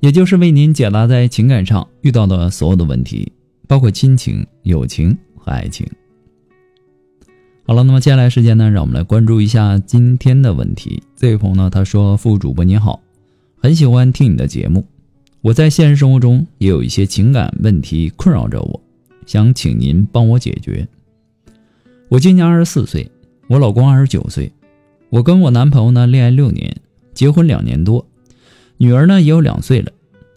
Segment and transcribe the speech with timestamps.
[0.00, 3.32] 也就是为您解答在情感上遇到的所有的问题，
[3.66, 5.86] 包括亲情、友情和爱情。
[7.64, 11.02] 好了，那么接下来时间呢，让我们来关注一下今天的问题。
[11.16, 13.00] 这位朋友呢，他说：“副主播你好，
[13.56, 14.86] 很喜欢听你的节目。
[15.40, 18.80] 我在现实生活中也有一些情感问题困扰着我，
[19.26, 20.86] 想请您帮我解决。
[22.08, 23.10] 我今年二十四岁。”
[23.48, 24.50] 我老公二十九岁，
[25.08, 26.76] 我跟我男朋友呢恋爱六年，
[27.14, 28.04] 结婚两年多，
[28.78, 29.90] 女儿呢也有两岁了。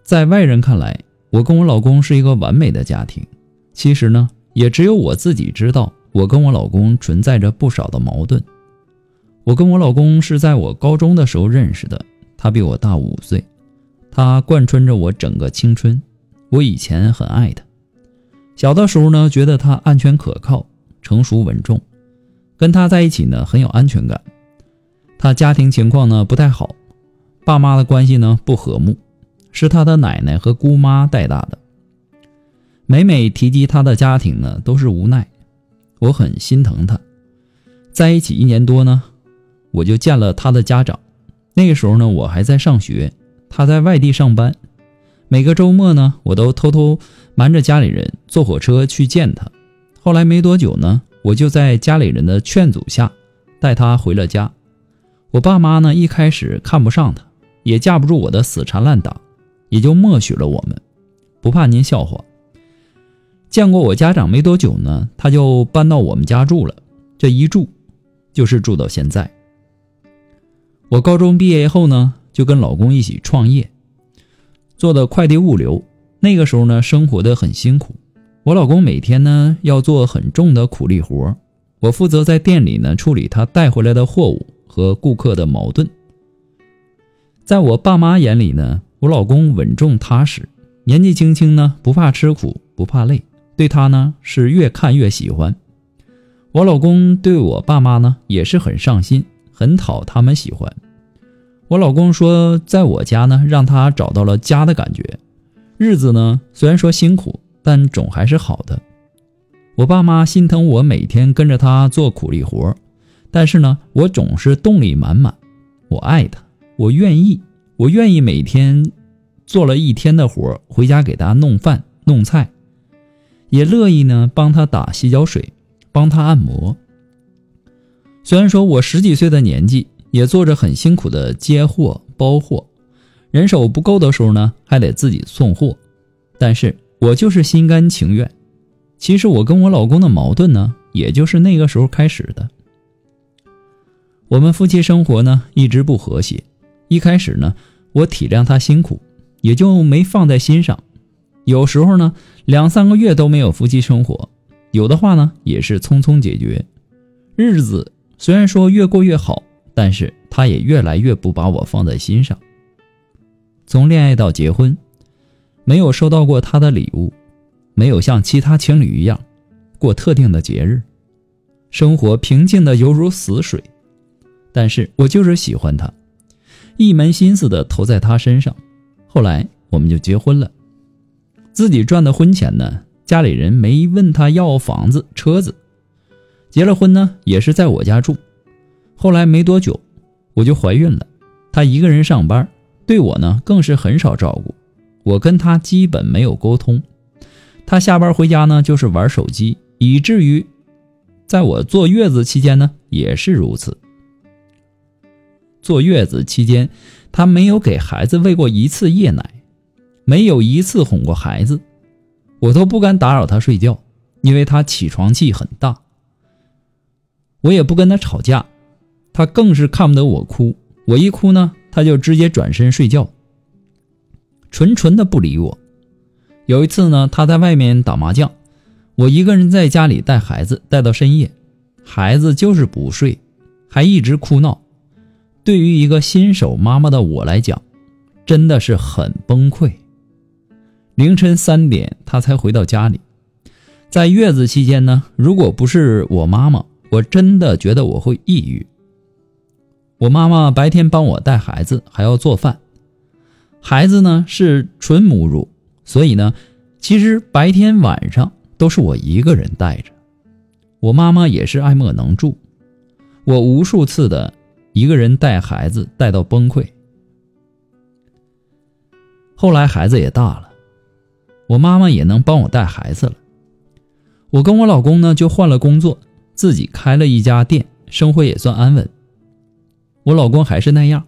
[0.03, 0.97] 在外人看来，
[1.29, 3.25] 我跟我老公是一个完美的家庭。
[3.73, 8.41] 其实呢，也只有我自己知道，我跟我老公存在着不少的矛盾。
[9.43, 12.03] 我跟我老公是在我高中的时候认识的，
[12.37, 13.43] 他比我大五岁，
[14.11, 16.01] 他贯穿着我整个青春。
[16.49, 17.63] 我以前很爱他，
[18.55, 20.65] 小的时候呢觉得他安全可靠，
[21.01, 21.79] 成熟稳重。
[22.57, 24.19] 跟他在一起呢，很有安全感。
[25.17, 26.75] 他家庭情况呢不太好，
[27.49, 28.95] 爸妈的关系呢不和睦，
[29.51, 31.57] 是他的奶奶和姑妈带大的。
[32.85, 35.27] 每每提及他的家庭呢，都是无奈。
[35.97, 36.99] 我很心疼他。
[37.91, 39.01] 在一起一年多呢，
[39.71, 40.99] 我就见了他的家长。
[41.55, 43.11] 那个时候呢，我还在上学，
[43.49, 44.53] 他在外地上班。
[45.27, 46.99] 每个周末呢，我都偷偷
[47.33, 49.47] 瞒着家里人坐火车去见他。
[49.99, 51.01] 后来没多久呢。
[51.23, 53.11] 我就在家里人的劝阻下，
[53.59, 54.51] 带他回了家。
[55.31, 57.25] 我爸妈呢，一开始看不上他，
[57.69, 59.21] 也架不住我的死缠烂打，
[59.69, 60.75] 也就默许了我们。
[61.39, 62.19] 不怕您笑话。
[63.47, 66.75] 见过我家长没多久呢，他就搬到我们家住了。
[67.19, 67.67] 这一住，
[68.33, 69.29] 就是住到现在。
[70.89, 73.69] 我高中毕业以后呢，就跟老公一起创业，
[74.75, 75.83] 做的快递物流。
[76.19, 77.93] 那个时候呢，生活的很辛苦。
[78.43, 81.35] 我老公每天呢要做很重的苦力活，
[81.81, 85.87] 我负责在店里呢处理他带回来的货物和顾客的矛盾。
[87.49, 90.47] 在我爸妈眼里呢，我老公稳重踏实，
[90.83, 93.23] 年纪轻轻呢不怕吃苦不怕累，
[93.57, 95.55] 对他呢是越看越喜欢。
[96.51, 100.71] 我老公对我爸妈呢也是很上心，很讨他们喜欢。
[101.69, 105.17] 我老公说，在我家呢让他找到了家的感觉，
[105.79, 107.39] 日子呢虽然说辛苦。
[107.63, 108.79] 但总还是好的。
[109.75, 112.75] 我爸妈心疼我每天跟着他做苦力活，
[113.31, 115.33] 但是呢，我总是动力满满。
[115.87, 116.43] 我爱他，
[116.79, 117.41] 我愿意，
[117.75, 118.89] 我愿意每天
[119.45, 122.51] 做了一天的活，回家给他弄饭弄菜，
[123.49, 125.51] 也乐意呢帮他打洗脚水，
[125.91, 126.77] 帮他按摩。
[128.23, 132.65] 虽然说我十几岁的年纪，也做着很辛苦的接货包货，
[133.29, 135.77] 人手不够的时候呢，还得自己送货，
[136.37, 136.77] 但是。
[137.01, 138.29] 我就是心甘情愿。
[138.97, 142.49] 其实我跟我老公的矛盾呢，也就是那个时候开始的。
[144.27, 146.43] 我们夫妻生活呢一直不和谐。
[146.89, 147.55] 一开始呢，
[147.93, 149.01] 我体谅他辛苦，
[149.39, 150.77] 也就没放在心上。
[151.45, 152.13] 有时候呢，
[152.43, 154.29] 两三个月都没有夫妻生活，
[154.71, 156.65] 有的话呢也是匆匆解决。
[157.37, 159.41] 日子虽然说越过越好，
[159.73, 162.37] 但是他也越来越不把我放在心上。
[163.65, 164.77] 从恋爱到结婚。
[165.65, 167.13] 没有收到过他的礼物，
[167.75, 169.19] 没有像其他情侣一样
[169.77, 170.81] 过特定的节日，
[171.69, 173.63] 生活平静的犹如死水。
[174.51, 175.93] 但是我就是喜欢他，
[176.79, 178.55] 一门心思的投在他身上。
[179.05, 180.49] 后来我们就结婚了，
[181.51, 185.53] 自己赚的婚钱呢，家里人没问他要房子车子。
[186.49, 188.15] 结了婚呢，也是在我家住。
[188.95, 189.77] 后来没多久，
[190.33, 191.05] 我就怀孕了。
[191.51, 192.47] 他一个人上班，
[192.85, 194.55] 对我呢更是很少照顾。
[195.03, 196.81] 我跟他基本没有沟通，
[197.65, 200.45] 他下班回家呢就是玩手机，以至于
[201.25, 203.77] 在我坐月子期间呢也是如此。
[205.61, 206.69] 坐月子期间，
[207.11, 209.33] 他没有给孩子喂过一次夜奶，
[210.05, 211.59] 没有一次哄过孩子，
[212.39, 213.81] 我都不敢打扰他睡觉，
[214.21, 215.81] 因为他起床气很大。
[217.41, 218.45] 我也不跟他吵架，
[219.13, 223.09] 他更是看不得我哭，我一哭呢，他就直接转身睡觉。
[224.51, 225.57] 纯纯的不理我。
[226.47, 228.31] 有一次呢，他在外面打麻将，
[228.95, 231.31] 我一个人在家里带孩子，带到深夜，
[231.83, 233.19] 孩子就是不睡，
[233.69, 234.59] 还一直哭闹。
[235.43, 237.61] 对于一个新手妈妈的我来讲，
[238.25, 239.71] 真的是很崩溃。
[240.95, 242.99] 凌晨三点，他才回到家里。
[243.89, 248.65] 在月子期间呢，如果不是我妈妈，我真的觉得我会抑郁。
[249.97, 252.59] 我妈妈白天帮我带孩子，还要做饭。
[253.61, 255.49] 孩子呢是纯母乳，
[255.83, 256.33] 所以呢，
[256.79, 259.91] 其实白天晚上都是我一个人带着。
[260.79, 262.37] 我妈妈也是爱莫能助，
[263.25, 264.33] 我无数次的
[264.79, 266.65] 一个人带孩子带到崩溃。
[269.35, 270.49] 后来孩子也大了。
[271.47, 273.13] 我妈妈也能帮我带孩子了。
[274.29, 275.99] 我跟我老公呢就换了工作，
[276.33, 278.87] 自己开了一家店，生活也算安稳。
[280.03, 281.05] 我老公还是那样，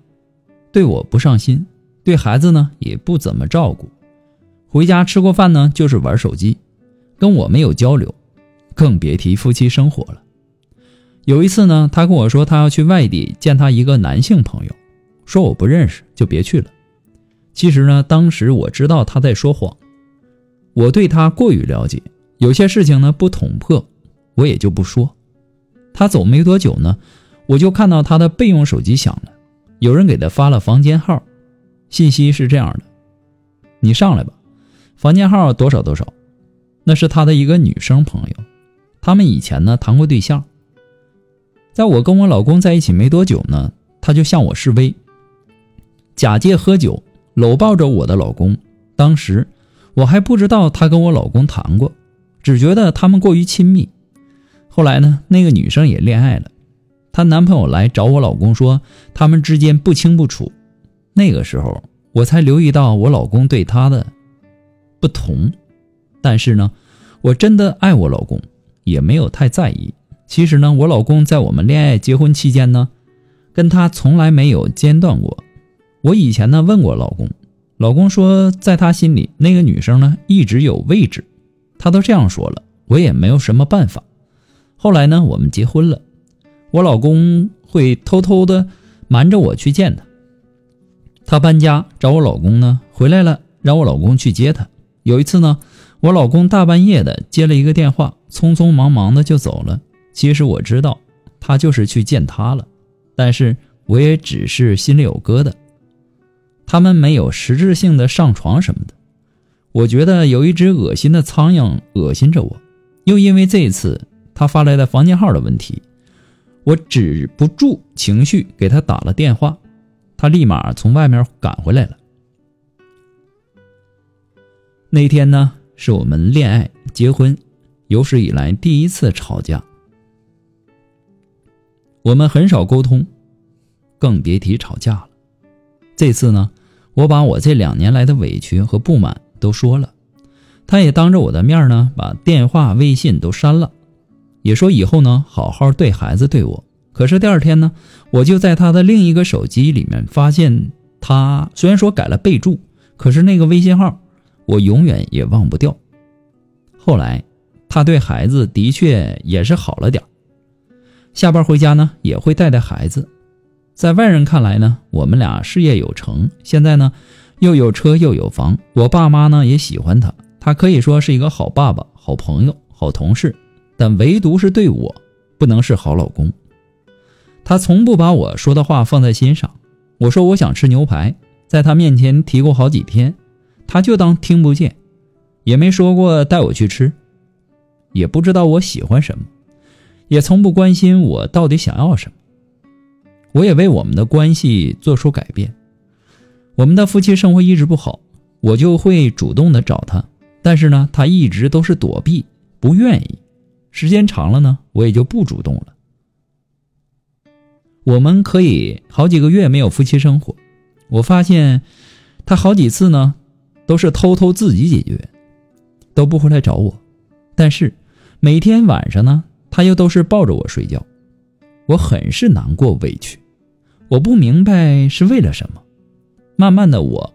[0.71, 1.65] 对我不上心，
[2.03, 3.87] 对孩子呢也不怎么照顾。
[4.67, 6.57] 回家吃过饭呢就是玩手机，
[7.17, 8.13] 跟我没有交流，
[8.73, 10.21] 更别提夫妻生活了。
[11.25, 14.75] 有一次呢，他跟我说他要去外地见他一个男性朋友，
[15.25, 16.69] 说我不认识就别去了。
[17.53, 19.77] 其实呢，当时我知道他在说谎。
[20.73, 22.01] 我对他过于了解，
[22.37, 23.85] 有些事情呢不捅破，
[24.35, 25.15] 我也就不说。
[25.93, 26.97] 他走没多久呢，
[27.45, 29.31] 我就看到他的备用手机响了，
[29.79, 31.21] 有人给他发了房间号，
[31.89, 32.81] 信息是这样的
[33.81, 34.33] ：“你上来吧，
[34.95, 36.07] 房间号多少多少。”
[36.83, 38.43] 那是他的一个女生朋友，
[39.01, 40.43] 他们以前呢谈过对象。
[41.73, 44.93] 在我跟我老公在一起没多久呢，他就向我示威，
[46.15, 47.01] 假借喝酒
[47.33, 48.57] 搂抱着我的老公，
[48.95, 49.47] 当时。
[49.93, 51.91] 我还不知道她跟我老公谈过，
[52.41, 53.89] 只觉得他们过于亲密。
[54.69, 56.49] 后来呢，那个女生也恋爱了，
[57.11, 58.81] 她男朋友来找我老公说
[59.13, 60.49] 他们之间不清不楚。
[61.13, 61.83] 那个时候
[62.13, 64.07] 我才留意到我老公对她的
[65.01, 65.51] 不同。
[66.21, 66.71] 但是呢，
[67.19, 68.41] 我真的爱我老公，
[68.85, 69.93] 也没有太在意。
[70.31, 72.87] 其实呢，我老公在我们恋爱结婚期间呢，
[73.51, 75.43] 跟他从来没有间断过。
[76.03, 77.29] 我以前呢问过老公。
[77.75, 81.25] 老公说，在他心里，那个女生呢一直有位置。
[81.77, 84.03] 他都这样说了，我也没有什么办法。
[84.77, 86.01] 后来呢，我们结婚了，
[86.71, 88.67] 我老公会偷偷的
[89.09, 90.05] 瞒着我去见她。
[91.25, 94.69] 他搬家找我老公呢，回来了，让我老公去接她。
[95.03, 95.59] 有一次呢，
[95.99, 99.81] 我老公大半夜的接了一个电话，匆匆忙忙的就走了。
[100.13, 100.99] 其实我知道，
[101.39, 102.67] 他就是去见她了，
[103.15, 103.55] 但是
[103.85, 105.51] 我也只是心里有疙瘩。
[106.65, 108.93] 他们没有实质性的上床什么的，
[109.71, 112.61] 我觉得有一只恶心的苍蝇恶心着我，
[113.05, 113.99] 又因为这一次
[114.33, 115.81] 他发来的房间号的问题，
[116.63, 119.57] 我止不住情绪给他打了电话，
[120.15, 121.97] 他立马从外面赶回来了。
[124.89, 127.37] 那天呢，是我们恋爱结婚
[127.87, 129.61] 有史以来第一次吵架，
[132.03, 133.05] 我们很少沟通，
[133.99, 135.07] 更别提吵架了。
[135.95, 136.51] 这次呢。
[136.93, 139.93] 我把我这两年来的委屈和不满都说了，
[140.67, 143.71] 他也当着我的面呢，把电话、微信都删了，
[144.41, 146.65] 也说以后呢，好好对孩子、对我。
[146.91, 147.71] 可是第二天呢，
[148.11, 152.59] 我就在他的另一个手机里面发现，他虽然说改了备注，
[152.97, 154.01] 可是那个微信号
[154.45, 155.77] 我永远也忘不掉。
[156.77, 157.23] 后来，
[157.69, 160.03] 他对孩子的确也是好了点
[161.13, 163.07] 下班回家呢，也会带带孩子。
[163.73, 166.91] 在外人看来呢，我们俩事业有成，现在呢
[167.39, 173.35] 又有车又有房，我爸妈呢也喜欢他，他可以说是一个好爸爸、好朋友、好同事，
[173.77, 174.95] 但唯独是对我
[175.37, 176.31] 不能是好老公。
[177.43, 179.49] 他从不把我说的话放在心上，
[179.97, 181.15] 我说我想吃牛排，
[181.47, 183.15] 在他面前提过好几天，
[183.67, 184.75] 他就当听不见，
[185.43, 186.93] 也没说过带我去吃，
[187.93, 189.25] 也不知道我喜欢什么，
[190.11, 192.17] 也从不关心我到底想要什么。
[193.31, 195.53] 我也为我们的关系做出改变，
[196.55, 198.01] 我们的夫妻生活一直不好，
[198.41, 200.03] 我就会主动的找他，
[200.41, 202.25] 但是呢，他一直都是躲避，
[202.59, 203.19] 不愿意。
[203.71, 205.67] 时间长了呢，我也就不主动了。
[207.85, 210.35] 我们可以好几个月没有夫妻生活，
[210.89, 211.61] 我发现
[212.25, 213.15] 他好几次呢，
[213.65, 215.07] 都是偷偷自己解决，
[215.93, 216.77] 都不回来找我，
[217.33, 217.73] 但是
[218.19, 220.83] 每天晚上呢，他又都是抱着我睡觉，
[221.67, 223.19] 我很是难过委屈。
[223.89, 225.61] 我不明白是为了什么，
[226.37, 227.13] 慢慢的我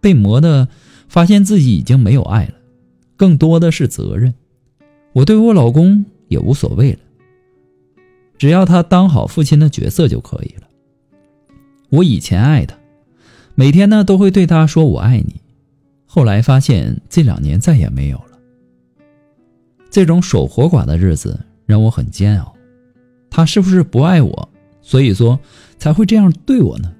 [0.00, 0.68] 被磨的，
[1.08, 2.54] 发现自己已经没有爱了，
[3.16, 4.34] 更多的是责任。
[5.14, 6.98] 我对我老公也无所谓了，
[8.36, 10.68] 只要他当好父亲的角色就可以了。
[11.88, 12.76] 我以前爱他，
[13.54, 15.40] 每天呢都会对他说我爱你，
[16.04, 18.38] 后来发现这两年再也没有了。
[19.90, 22.54] 这种守活寡的日子让我很煎熬。
[23.30, 24.48] 他是不是不爱我
[24.82, 25.38] 所以说
[25.78, 26.92] 才会这样对我呢？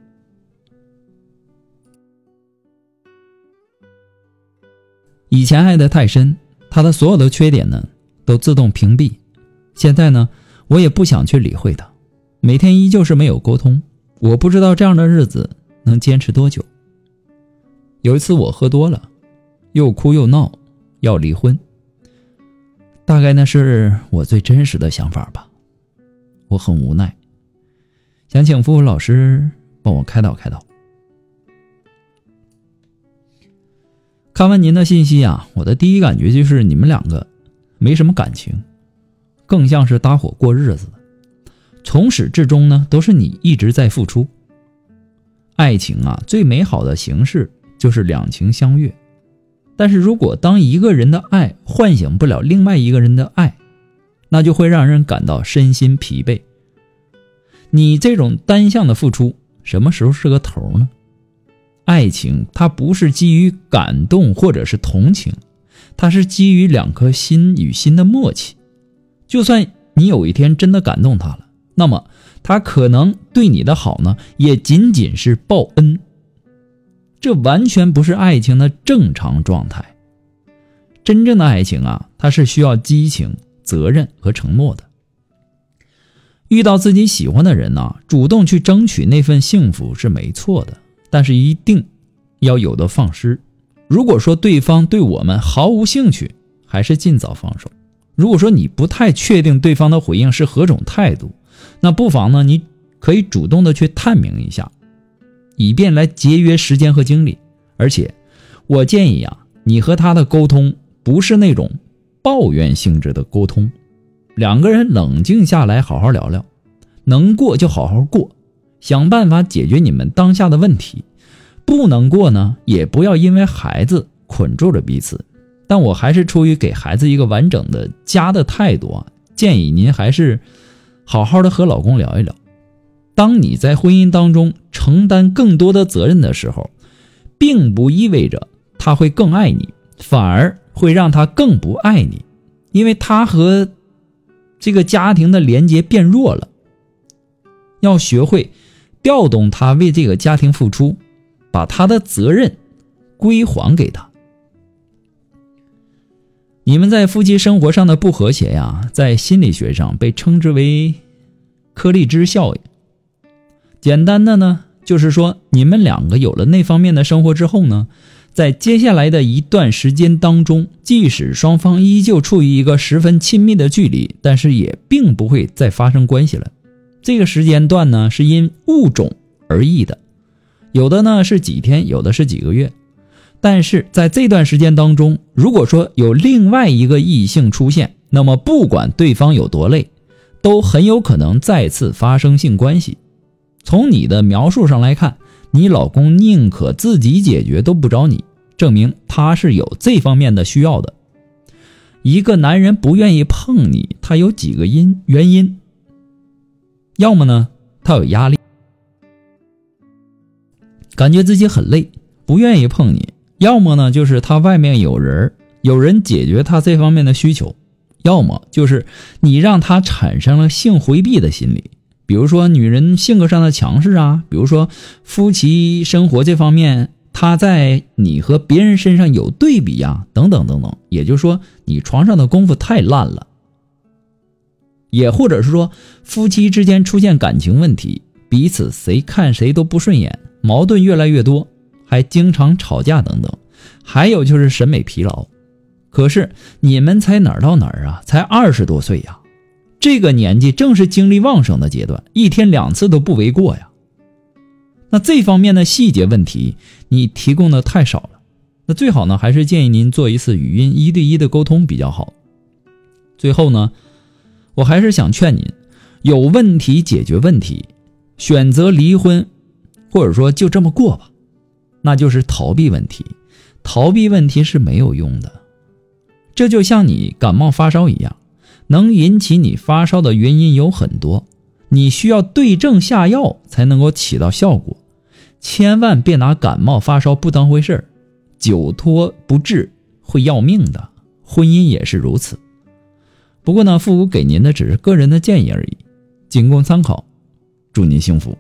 [5.29, 6.37] 以前爱的太深
[6.71, 7.89] 他的所有的缺点呢
[8.25, 9.12] 都自动屏蔽
[9.75, 10.29] 现在呢
[10.69, 11.91] 我也不想去理会他
[12.41, 13.83] 每天依旧是没有沟通
[14.21, 15.50] 我不知道这样的日子
[15.83, 16.65] 能坚持多久。
[18.03, 19.09] 有一次我喝多了
[19.73, 20.53] 又哭又闹
[21.00, 21.59] 要离婚。
[23.11, 25.49] 大概那是我最真实的想法吧。
[26.47, 27.17] 我很无奈，
[28.29, 29.50] 想请付老师
[29.83, 30.64] 帮我开导开导。
[34.33, 37.26] 看完您的信息啊，我的第一感觉就是你们两个
[37.79, 38.62] 没什么感情，
[39.45, 40.87] 更像是搭伙过日子。
[41.83, 44.29] 从始至终呢，都是你一直在付出。
[45.57, 48.95] 爱情啊，最美好的形式就是两情相悦。
[49.81, 53.57] 但是如果当一个人的爱唤醒不了另外一个人的爱，
[54.29, 56.43] 那就会让人感到身心疲惫。
[57.71, 60.91] 你这种单向的付出，什么时候是个头呢？
[61.87, 65.33] 爱情它不是基于感动或者是同情，
[65.97, 68.57] 它是基于两颗心与心的默契。
[69.27, 71.47] 就算你有一天真的感动他了。
[71.75, 72.05] 那么，
[72.43, 76.01] 他可能对你的好呢，也仅仅是报恩。
[77.21, 79.85] 这完全不是爱情的正常状态。
[81.05, 84.85] 真正的爱情啊，它是需要激情、责任和承诺的。
[86.49, 90.77] 遇到自己喜欢的人呢，主动去争取那份幸福是没错的，
[91.09, 91.87] 但是一定
[92.41, 93.41] 要有的放矢。
[93.87, 96.35] 如果说对方对我们毫无兴趣，
[96.67, 97.71] 还是尽早放手。
[98.15, 101.33] 如果说你不太确定对方的回应是何种态度，
[101.81, 102.62] 那不妨呢，你
[102.99, 104.71] 可以主动的去探明一下，
[105.61, 107.37] 以便来节约时间和精力。
[107.76, 108.14] 而且，
[108.67, 111.71] 我建议啊，你和他的沟通不是那种
[112.23, 113.71] 抱怨性质的沟通，
[114.35, 116.43] 两个人冷静下来好好聊聊，
[117.05, 118.31] 能过就好好过，
[118.81, 121.05] 想办法解决你们当下的问题。
[121.67, 125.23] 不能过呢，也不要因为孩子捆住了彼此。
[125.67, 130.40] 但我还是出于给孩子一个完整的家的态度啊，建议您还是。
[131.02, 132.33] 好好的和老公聊一聊。
[133.17, 136.71] 当你在婚姻当中承担更多的责任的时候，
[137.39, 138.49] 并不意味着
[138.79, 142.25] 他会更爱你，反而会让他更不爱你，
[142.73, 143.69] 因为他和
[144.59, 146.49] 这个家庭的连接变弱了。
[147.81, 148.50] 要学会
[149.03, 150.97] 调动他为这个家庭付出，
[151.50, 152.57] 把他的责任
[153.17, 154.11] 归还给他。
[156.65, 160.95] 你们在夫妻生活上的不和谐呀，在心理学上被称之为
[161.75, 162.61] “柯立芝效应”。
[163.81, 167.89] 简单的呢，就是说你们两个有了那方面的生活之后呢，
[168.33, 176.49] 在接下来的一段时间当中，即使双方依旧处于一个十分亲密的距离，但是也并不会再发生关系了。
[177.03, 179.17] 这个时间段呢，是因物种
[179.49, 179.99] 而异的，
[180.73, 182.71] 有的呢是几天，有的是几个月。
[183.41, 189.89] 但是在这段时间当中，如果说有另外一个异性出现，那么不管对方有多累，
[190.43, 192.99] 都很有可能再次发生性关系。
[193.62, 195.19] 从你的描述上来看，
[195.50, 198.25] 你老公宁可自己解决都不找你，
[198.57, 200.95] 证明他是有这方面的需要的。
[202.02, 205.59] 一个男人不愿意碰你，他有几个因原因，
[206.97, 207.49] 要么呢
[207.85, 208.38] 他有压力，
[210.95, 211.90] 感觉自己很累，
[212.25, 213.11] 不愿意碰你。
[213.38, 217.55] 要么呢，就是他外面有人，有人解决他这方面的需求；
[218.02, 218.87] 要么就是
[219.21, 221.71] 你让他产生了性回避的心理，
[222.11, 224.69] 比如说女人性格上的强势啊，比如说
[225.05, 230.76] 夫妻生活这方面，他在你和别人身上有对比呀，等等等等。
[230.88, 233.29] 也就是说，你床上的功夫太烂了，
[234.90, 235.71] 也或者是说
[236.02, 241.47] 夫妻之间出现感情问题，彼此谁看谁都不顺眼，矛盾越来越多。
[241.87, 243.33] 还经常吵架等等，
[243.85, 245.29] 还有就是审美疲劳。
[245.90, 248.02] 可是你们才哪儿到哪儿啊？
[248.05, 249.20] 才二十多岁呀，
[249.81, 253.71] 这个年纪正是精力旺盛的阶段，一天两次都不为过呀。
[254.91, 256.57] 那这方面的细节问题
[256.89, 258.21] 你提供的太少了，
[258.67, 262.13] 那最好呢还是建议您做一次语音一对一的沟通比较好。
[263.17, 263.73] 最后呢，
[264.55, 265.47] 我还是想劝您，
[266.03, 267.65] 有问题解决问题，
[268.19, 269.27] 选择离婚，
[269.91, 271.11] 或者说就这么过吧。
[271.83, 273.07] 那就是逃避问题，
[273.63, 275.41] 逃避问题是没有用的。
[276.35, 278.17] 这就像你感冒发烧一样，
[278.71, 281.27] 能引起你发烧的原因有很多，
[281.71, 284.77] 你需要对症下药才能够起到效果。
[285.41, 287.85] 千万别拿感冒发烧不当回事儿，
[288.39, 290.89] 久拖不治会要命的。
[291.25, 292.39] 婚姻也是如此。
[293.43, 295.77] 不过呢，复古给您的只是个人的建议而已，
[296.29, 297.05] 仅供参考。
[297.73, 298.39] 祝您幸福。